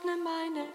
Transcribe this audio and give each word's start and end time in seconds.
öffne 0.00 0.16
meine 0.16 0.66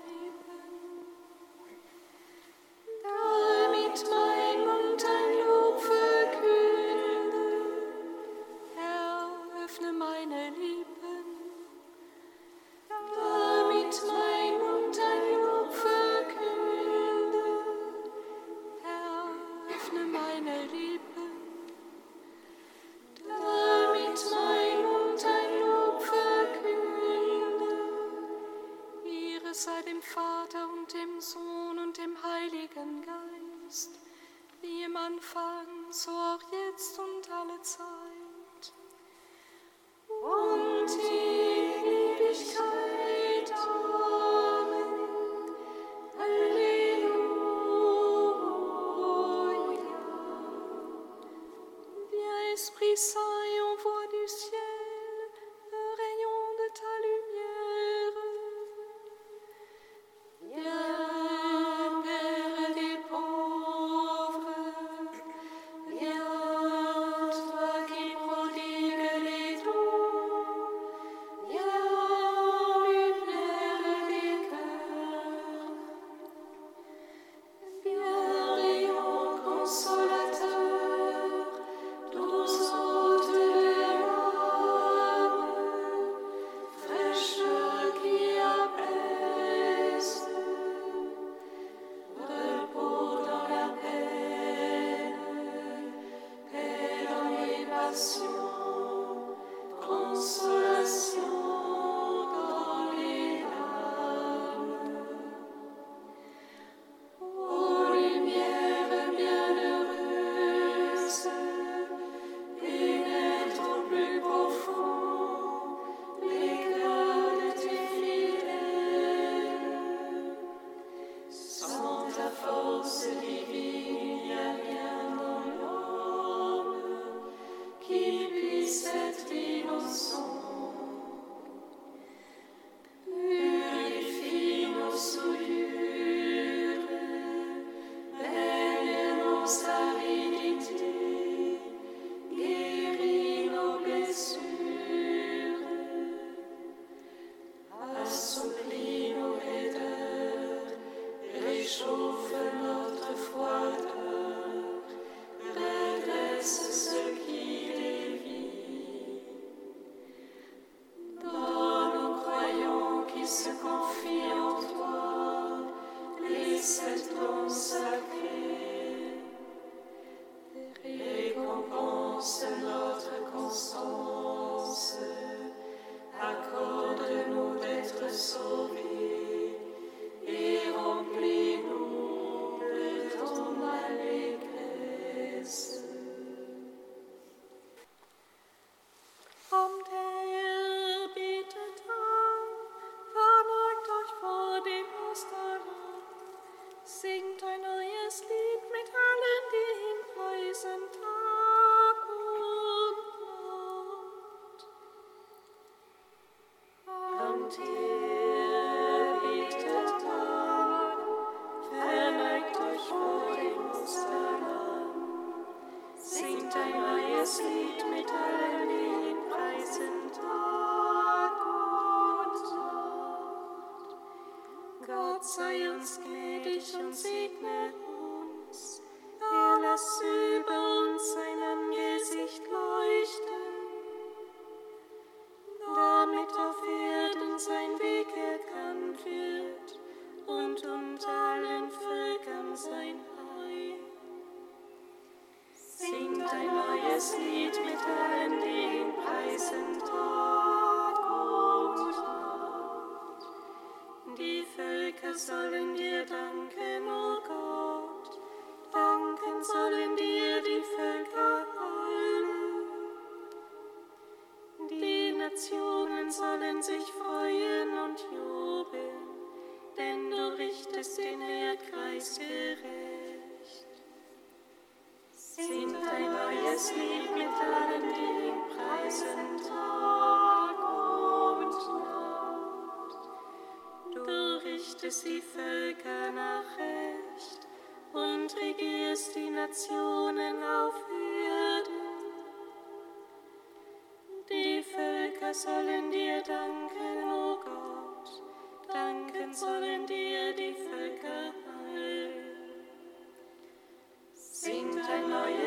sollen 255.18 255.75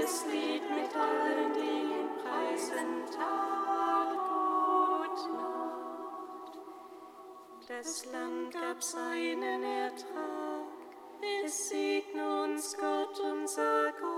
Gottes 0.08 0.24
Lied 0.32 0.62
mit 0.70 0.96
allen, 0.96 1.52
die 1.52 2.22
preisen, 2.22 3.04
Tag 3.14 4.16
und 5.04 5.34
Nacht. 5.34 6.58
Das 7.68 8.06
Land 8.06 8.54
gab 8.54 8.82
seinen 8.82 9.62
Ertrag, 9.62 10.64
es 11.44 11.68
segne 11.68 12.44
uns 12.44 12.74
Gott, 12.78 13.20
unser 13.20 13.92
Gott. 14.00 14.17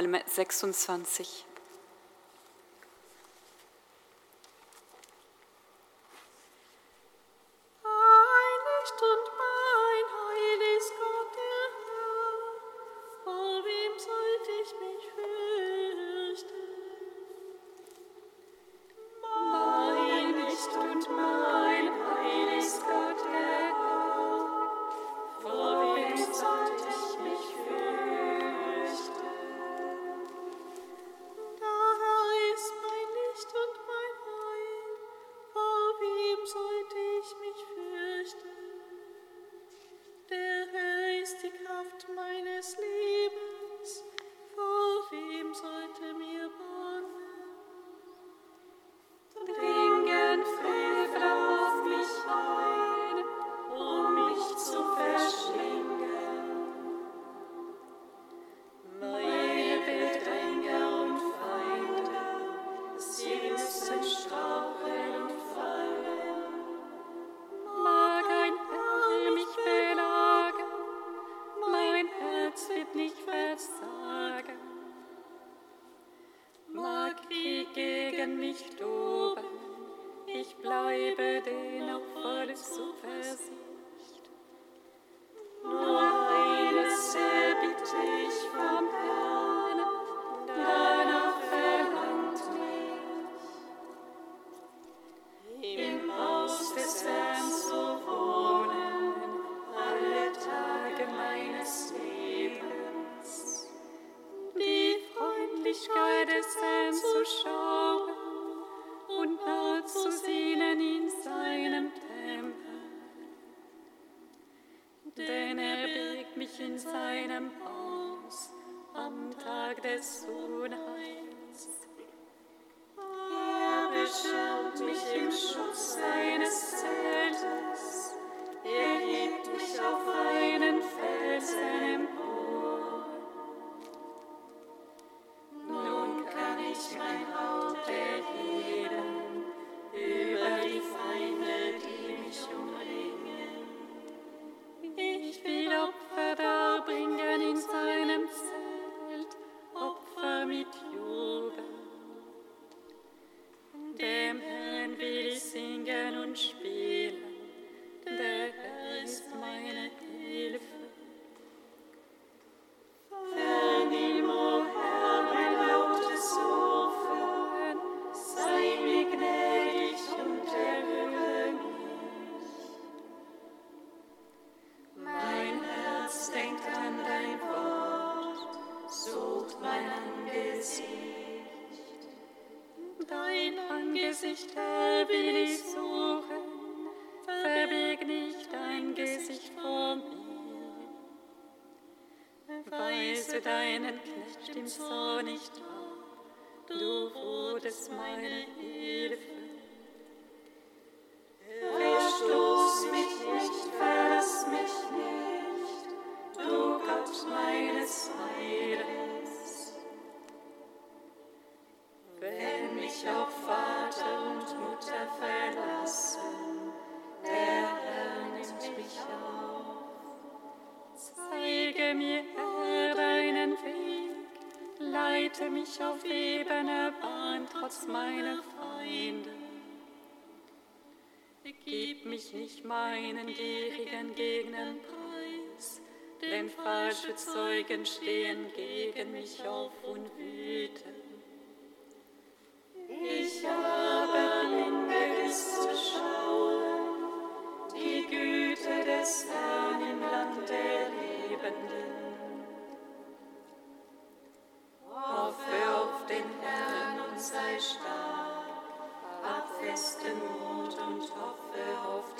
Psalm 0.00 0.72
26. 0.72 1.49
sich 116.50 116.66
in 116.66 116.78
seinem 116.78 117.50
Haus 117.64 118.50
am 118.94 119.30
Tag 119.38 119.82
des 119.82 120.26
Unheils. 120.26 121.68
Er 122.96 123.90
beschirmt 123.90 124.86
mich 124.86 125.14
im 125.14 125.30
Schutz 125.30 125.94
seines 125.94 126.70
Zeltes. 126.70 127.19
deinen 193.82 194.00
Knecht 194.02 194.54
dem 194.54 194.66
Zorn 194.66 195.24
nicht. 195.26 195.52
Auf, 195.52 196.68
du 196.68 197.14
wurdest 197.14 197.90
meinen 197.92 198.39
Gib 231.64 232.04
mich 232.04 232.32
nicht 232.32 232.64
meinen 232.64 233.26
gierigen 233.26 234.14
Gegnern 234.14 234.76
preis, 234.80 235.80
denn 236.20 236.48
falsche 236.48 237.14
Zeugen 237.16 237.84
stehen 237.84 238.46
gegen 238.54 239.10
mich 239.12 239.44
auf 239.46 239.72
und 239.82 240.06
wüten. 240.16 240.94
Ich 243.02 243.44
habe 243.44 244.18
in 244.52 244.88
Gewiss 244.88 245.54
zu 245.56 245.68
schauen, 245.76 247.08
die 247.74 248.06
Güte 248.06 248.84
des 248.84 249.26
Herrn 249.26 249.80
im 249.90 250.00
Land 250.00 250.48
der 250.48 250.88
Lebenden. 250.88 251.90
Hoffe 254.88 255.76
auf 255.76 256.06
den 256.06 256.24
Herrn 256.42 257.10
und 257.10 257.20
sei 257.20 257.58
stark, 257.58 258.44
ab 259.24 259.48
festen 259.60 260.18
Mut 260.18 260.39
auf, 261.54 262.04
auf. 262.16 262.19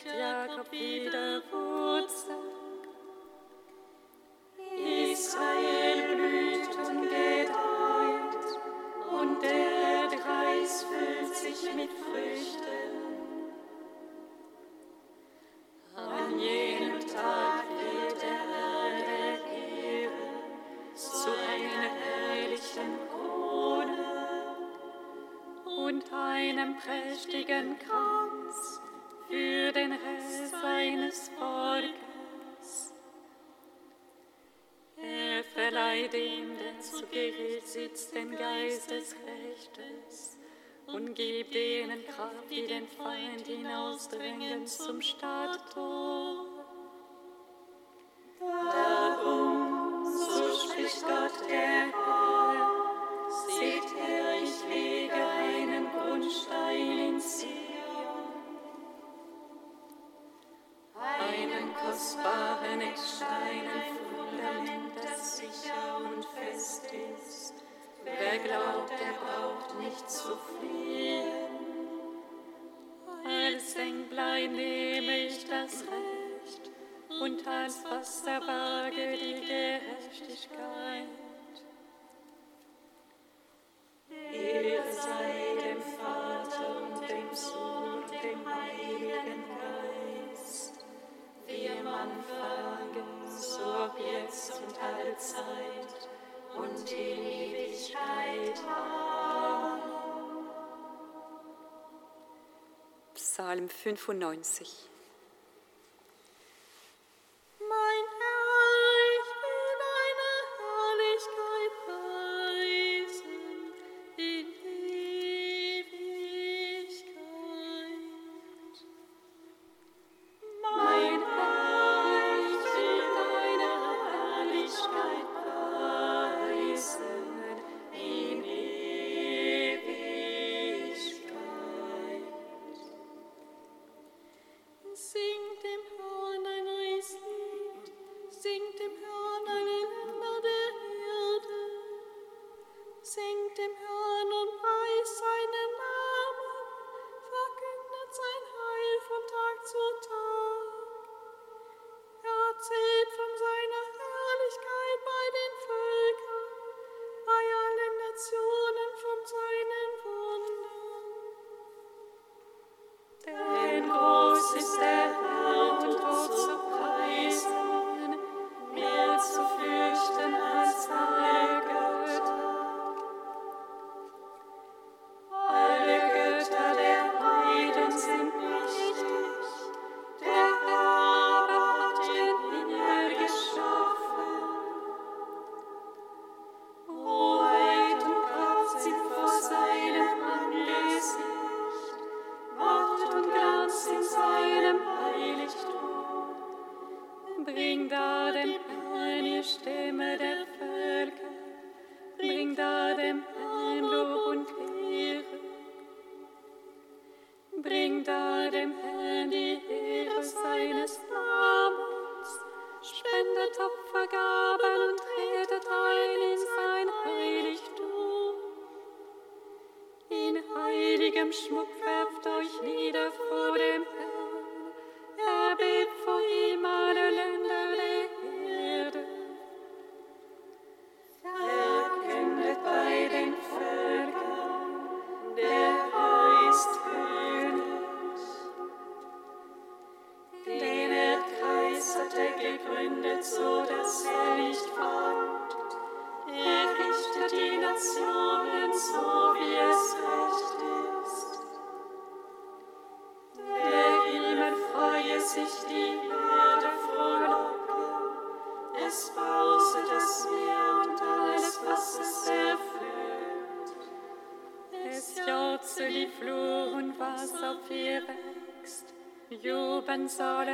steckt 0.00 0.18
Jakob 0.18 0.72
wieder 0.72 1.42
vor. 1.50 1.93
und 40.94 41.14
gib 41.14 41.50
denen 41.50 42.06
Kraft, 42.06 42.48
die 42.50 42.66
den 42.68 42.86
Feind 42.86 43.46
hinausdrängen 43.46 44.64
zum 44.66 45.02
Stadttor. 45.02 46.46
Darum, 48.40 50.04
so 50.04 50.68
spricht 50.68 51.02
Gott 51.02 51.48
der 51.48 51.86
Herr, 51.90 52.70
seht 53.48 53.90
her, 53.98 54.42
ich 54.42 54.68
lege 54.72 55.14
einen 55.14 55.88
Grundstein 55.90 56.98
in 56.98 57.20
Zion, 57.20 57.48
einen 60.94 61.74
kostbaren 61.74 62.80
Eckstein, 62.80 63.66
ein 63.66 64.13
Wer 68.04 68.38
glaubt, 68.38 68.90
der 68.90 69.14
braucht 69.18 69.80
nicht 69.80 70.10
zu 70.10 70.36
fliehen. 70.36 71.24
Als 73.24 73.76
Englein 73.76 74.52
nehme 74.52 75.26
ich 75.26 75.46
das 75.46 75.82
Recht 75.82 76.70
und 77.22 77.46
als 77.46 77.82
Wasserbarge 77.84 79.16
die 79.16 79.40
Gerechtigkeit. 79.40 81.08
Ehre 84.32 84.92
sei 84.92 85.54
dem 85.64 85.82
Vater 85.82 86.82
und 86.82 87.08
dem 87.08 87.34
Sohn 87.34 88.02
dem 88.10 88.44
Heiligen 88.46 89.44
Geist, 90.28 90.84
wie 91.46 91.66
im 91.66 91.86
Anfang, 91.86 92.90
so 93.28 93.90
jetzt 93.98 94.60
und 94.60 94.78
alle 94.82 95.16
Zeit 95.16 96.03
und 96.56 96.92
in 96.92 97.24
Ewigkeit. 97.24 98.58
Amen. 98.66 99.80
Psalm 103.14 103.68
95 103.68 104.93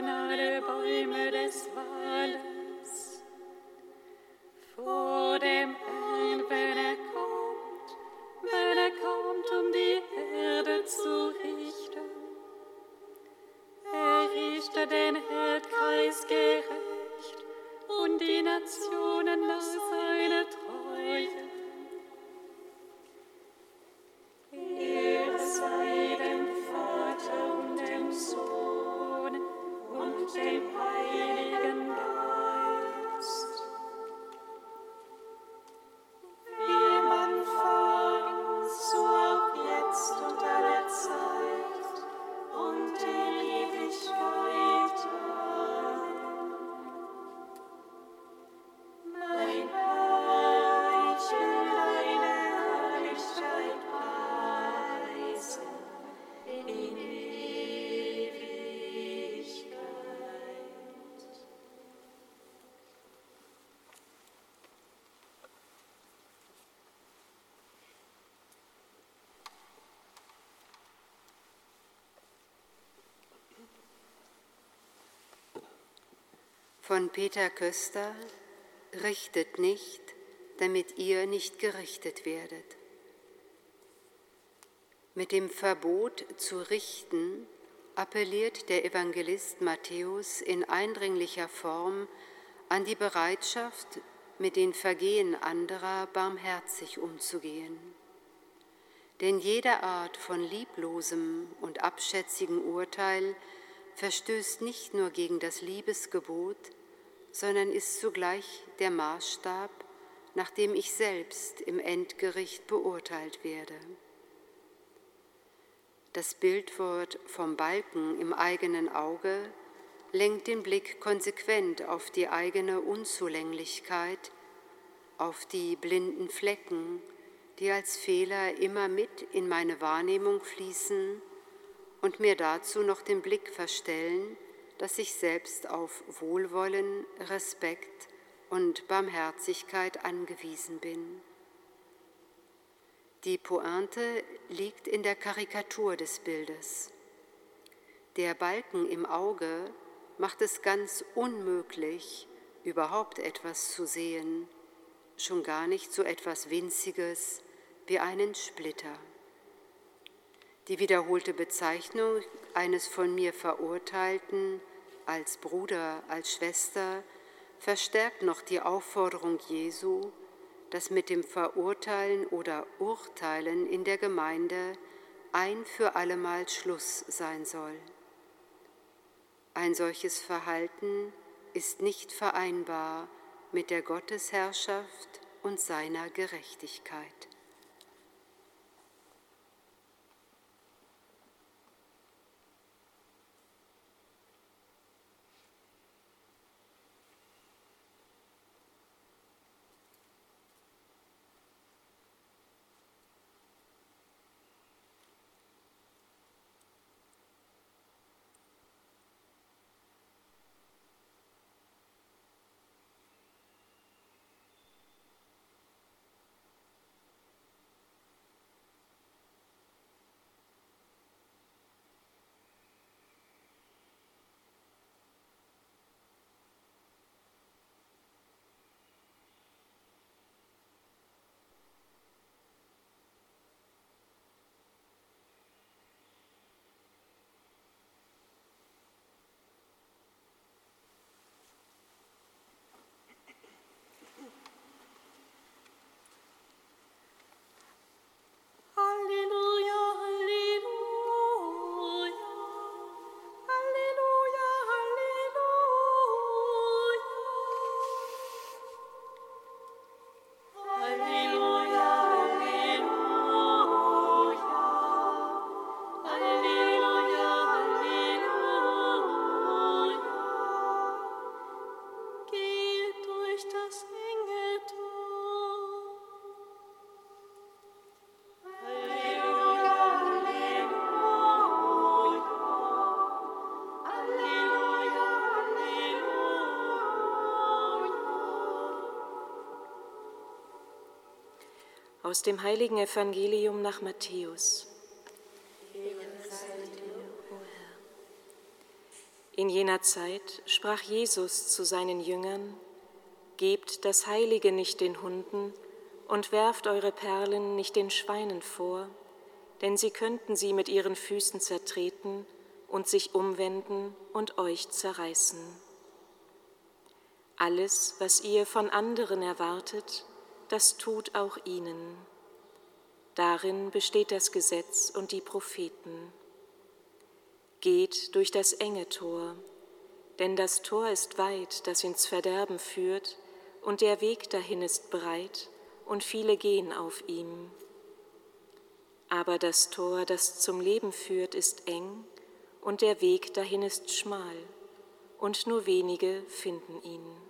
alle 0.09 0.61
Bäume 0.63 1.31
des 1.31 1.69
Waldes. 1.75 3.23
Vor 4.75 5.39
dem 5.39 5.75
Herrn, 5.75 6.45
wenn 6.49 6.79
er 6.91 6.97
kommt, 7.13 7.89
wenn 8.43 8.79
er 8.79 8.91
kommt, 8.91 9.51
um 9.59 9.73
die 9.73 10.03
Erde 10.37 10.85
zu 10.85 11.29
richten. 11.43 12.11
Er 13.93 14.31
richtet 14.31 14.91
den 14.91 15.17
Erdkreis 15.17 16.27
gerecht 16.27 17.45
und 18.03 18.21
die 18.21 18.43
Nationen 18.43 19.47
nach 19.49 19.61
von 76.91 77.09
Peter 77.09 77.51
Köster, 77.51 78.17
richtet 79.05 79.61
nicht, 79.61 80.03
damit 80.59 80.99
ihr 80.99 81.29
nicht 81.29 81.61
gerichtet 81.61 82.27
werdet. 82.27 82.77
Mit 85.15 85.31
dem 85.31 85.51
Verbot 85.51 86.25
zu 86.37 86.59
richten 86.69 87.47
appelliert 87.95 88.69
der 88.69 88.85
Evangelist 88.85 89.61
Matthäus 89.61 90.41
in 90.41 90.65
eindringlicher 90.65 91.47
Form 91.47 92.09
an 92.69 92.85
die 92.85 92.97
Bereitschaft, 92.97 94.01
mit 94.41 94.57
den 94.57 94.75
Vergehen 94.75 95.37
anderer 95.37 96.09
barmherzig 96.09 96.99
umzugehen. 96.99 97.79
Denn 99.21 99.39
jede 99.39 99.85
Art 99.85 100.17
von 100.17 100.43
lieblosem 100.43 101.47
und 101.61 101.85
abschätzigem 101.85 102.61
Urteil 102.61 103.37
verstößt 103.95 104.63
nicht 104.63 104.93
nur 104.93 105.11
gegen 105.11 105.39
das 105.39 105.63
Liebesgebot, 105.63 106.57
sondern 107.33 107.71
ist 107.71 108.01
zugleich 108.01 108.65
der 108.79 108.91
Maßstab, 108.91 109.71
nach 110.35 110.51
dem 110.51 110.75
ich 110.75 110.93
selbst 110.93 111.61
im 111.61 111.79
Endgericht 111.79 112.67
beurteilt 112.67 113.43
werde. 113.45 113.75
Das 116.13 116.35
Bildwort 116.35 117.19
vom 117.27 117.57
Balken 117.57 118.21
im 118.21 118.33
eigenen 118.33 118.89
Auge 118.89 119.49
lenkt 120.13 120.49
den 120.49 120.63
Blick 120.63 121.01
konsequent 121.01 121.83
auf 121.87 122.11
die 122.11 122.29
eigene 122.29 122.81
Unzulänglichkeit, 122.81 124.33
auf 125.19 125.47
die 125.47 125.77
blinden 125.77 126.29
Flecken, 126.29 127.01
die 127.59 127.71
als 127.71 127.97
Fehler 127.97 128.57
immer 128.59 128.89
mit 128.89 129.23
in 129.33 129.49
meine 129.49 129.81
Wahrnehmung 129.81 130.41
fließen 130.41 131.23
und 132.01 132.19
mir 132.19 132.35
dazu 132.35 132.83
noch 132.83 133.03
den 133.03 133.21
Blick 133.21 133.51
verstellen, 133.51 134.37
dass 134.81 134.97
ich 134.97 135.13
selbst 135.13 135.69
auf 135.69 136.03
Wohlwollen, 136.21 137.05
Respekt 137.29 138.09
und 138.49 138.89
Barmherzigkeit 138.89 140.07
angewiesen 140.07 140.79
bin. 140.79 141.21
Die 143.25 143.37
Pointe 143.37 144.25
liegt 144.49 144.89
in 144.89 145.03
der 145.03 145.17
Karikatur 145.17 145.97
des 145.97 146.21
Bildes. 146.21 146.91
Der 148.17 148.33
Balken 148.33 148.89
im 148.89 149.05
Auge 149.05 149.71
macht 150.17 150.41
es 150.41 150.63
ganz 150.63 151.05
unmöglich, 151.15 152.27
überhaupt 152.65 153.19
etwas 153.19 153.73
zu 153.73 153.87
sehen, 153.87 154.49
schon 155.19 155.43
gar 155.43 155.67
nicht 155.67 155.93
so 155.93 156.03
etwas 156.03 156.49
Winziges 156.49 157.43
wie 157.87 157.99
einen 157.99 158.35
Splitter. 158.35 158.99
Die 160.69 160.79
wiederholte 160.79 161.35
Bezeichnung 161.35 162.23
eines 162.55 162.89
von 162.89 163.15
mir 163.15 163.35
Verurteilten 163.35 164.63
als 165.07 165.37
Bruder, 165.37 166.03
als 166.09 166.33
Schwester 166.33 167.03
verstärkt 167.59 168.23
noch 168.23 168.43
die 168.43 168.61
Aufforderung 168.61 169.39
Jesu, 169.49 170.13
dass 170.71 170.91
mit 170.91 171.11
dem 171.11 171.25
Verurteilen 171.25 172.27
oder 172.27 172.67
Urteilen 172.79 173.69
in 173.69 173.85
der 173.85 173.99
Gemeinde 173.99 174.77
ein 175.33 175.65
für 175.65 175.97
allemal 175.97 176.49
Schluss 176.49 177.05
sein 177.09 177.45
soll. 177.45 177.77
Ein 179.55 179.75
solches 179.75 180.21
Verhalten 180.21 181.13
ist 181.55 181.83
nicht 181.83 182.13
vereinbar 182.13 183.09
mit 183.53 183.71
der 183.71 183.83
Gottesherrschaft 183.83 185.21
und 185.43 185.61
seiner 185.61 186.09
Gerechtigkeit. 186.11 187.30
Aus 292.11 292.23
dem 292.23 292.43
heiligen 292.43 292.79
Evangelium 292.79 293.63
nach 293.63 293.83
Matthäus. 293.83 294.67
In 299.37 299.49
jener 299.49 299.81
Zeit 299.83 300.43
sprach 300.45 300.83
Jesus 300.83 301.47
zu 301.51 301.65
seinen 301.65 302.01
Jüngern, 302.01 302.59
Gebt 303.37 303.85
das 303.85 304.09
Heilige 304.09 304.51
nicht 304.51 304.81
den 304.81 305.01
Hunden 305.03 305.55
und 306.09 306.33
werft 306.33 306.67
eure 306.67 306.91
Perlen 306.91 307.55
nicht 307.55 307.77
den 307.77 307.91
Schweinen 307.91 308.43
vor, 308.43 308.89
denn 309.61 309.77
sie 309.77 309.93
könnten 309.93 310.35
sie 310.35 310.53
mit 310.53 310.69
ihren 310.69 310.97
Füßen 310.97 311.39
zertreten 311.39 312.27
und 312.67 312.89
sich 312.89 313.15
umwenden 313.15 313.95
und 314.13 314.37
euch 314.37 314.69
zerreißen. 314.69 315.39
Alles, 317.37 317.95
was 318.01 318.23
ihr 318.23 318.47
von 318.47 318.69
anderen 318.69 319.23
erwartet, 319.23 320.07
das 320.51 320.77
tut 320.77 321.15
auch 321.15 321.39
ihnen. 321.45 321.97
Darin 323.15 323.71
besteht 323.71 324.11
das 324.11 324.33
Gesetz 324.33 324.91
und 324.91 325.13
die 325.13 325.21
Propheten. 325.21 326.13
Geht 327.61 328.15
durch 328.15 328.33
das 328.33 328.53
enge 328.53 328.89
Tor, 328.89 329.37
denn 330.19 330.35
das 330.35 330.63
Tor 330.63 330.89
ist 330.89 331.19
weit, 331.19 331.67
das 331.67 331.85
ins 331.85 332.07
Verderben 332.07 332.59
führt, 332.59 333.17
und 333.63 333.81
der 333.81 334.01
Weg 334.01 334.29
dahin 334.31 334.63
ist 334.63 334.91
breit, 334.91 335.51
und 335.87 336.03
viele 336.03 336.37
gehen 336.37 336.73
auf 336.73 337.05
ihm. 337.07 337.51
Aber 339.09 339.39
das 339.39 339.71
Tor, 339.71 340.05
das 340.05 340.41
zum 340.41 340.61
Leben 340.61 340.93
führt, 340.93 341.35
ist 341.35 341.69
eng, 341.69 342.05
und 342.61 342.81
der 342.81 343.01
Weg 343.01 343.35
dahin 343.35 343.63
ist 343.63 343.93
schmal, 343.93 344.37
und 345.19 345.47
nur 345.47 345.67
wenige 345.67 346.23
finden 346.29 346.83
ihn. 346.83 347.30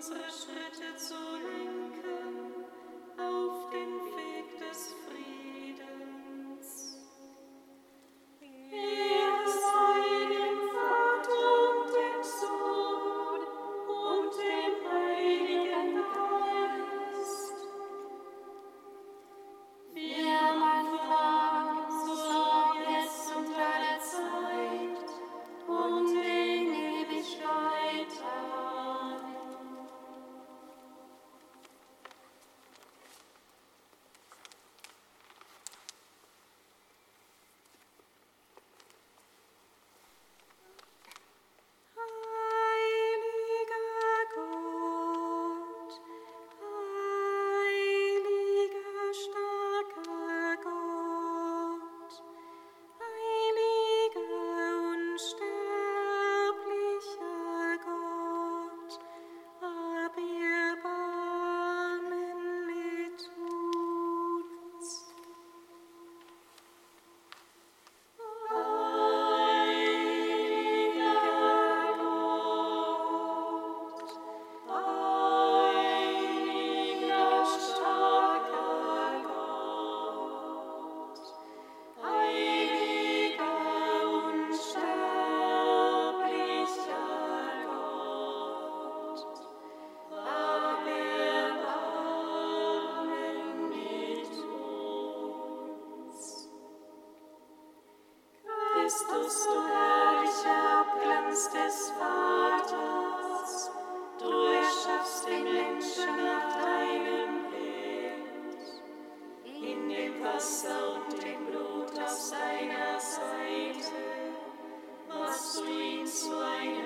unsere 0.00 0.30
Schritte 0.30 0.96
zu 0.96 1.14
lenken. 1.14 1.89
Wasser 110.40 110.94
und 110.94 111.22
dem 111.22 111.44
Blut 111.44 112.02
auf 112.02 112.08
seiner 112.08 112.98
Seite, 112.98 113.92
was 115.06 115.54
du 115.56 115.64
ihm 115.70 116.06
zu 116.06 116.30
einem 116.30 116.79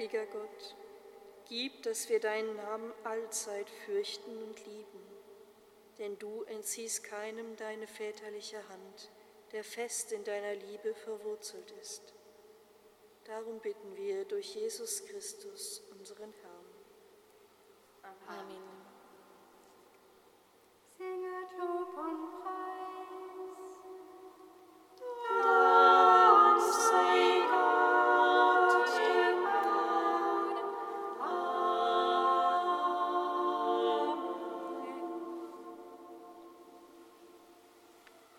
Heiliger 0.00 0.24
Gott, 0.24 0.76
gib, 1.46 1.82
dass 1.82 2.08
wir 2.08 2.20
deinen 2.20 2.56
Namen 2.56 2.90
allzeit 3.04 3.68
fürchten 3.84 4.42
und 4.44 4.64
lieben, 4.64 5.02
denn 5.98 6.18
du 6.18 6.42
entziehst 6.44 7.04
keinem 7.04 7.54
deine 7.56 7.86
väterliche 7.86 8.66
Hand, 8.70 9.10
der 9.52 9.62
fest 9.62 10.12
in 10.12 10.24
deiner 10.24 10.54
Liebe 10.54 10.94
verwurzelt 10.94 11.70
ist. 11.82 12.14
Darum 13.24 13.60
bitten 13.60 13.94
wir 13.94 14.24
durch 14.24 14.54
Jesus 14.54 15.04
Christus, 15.04 15.82
unseren 15.90 16.32
Herrn. 16.32 16.64
Amen. 18.26 18.56
Amen. 18.56 18.69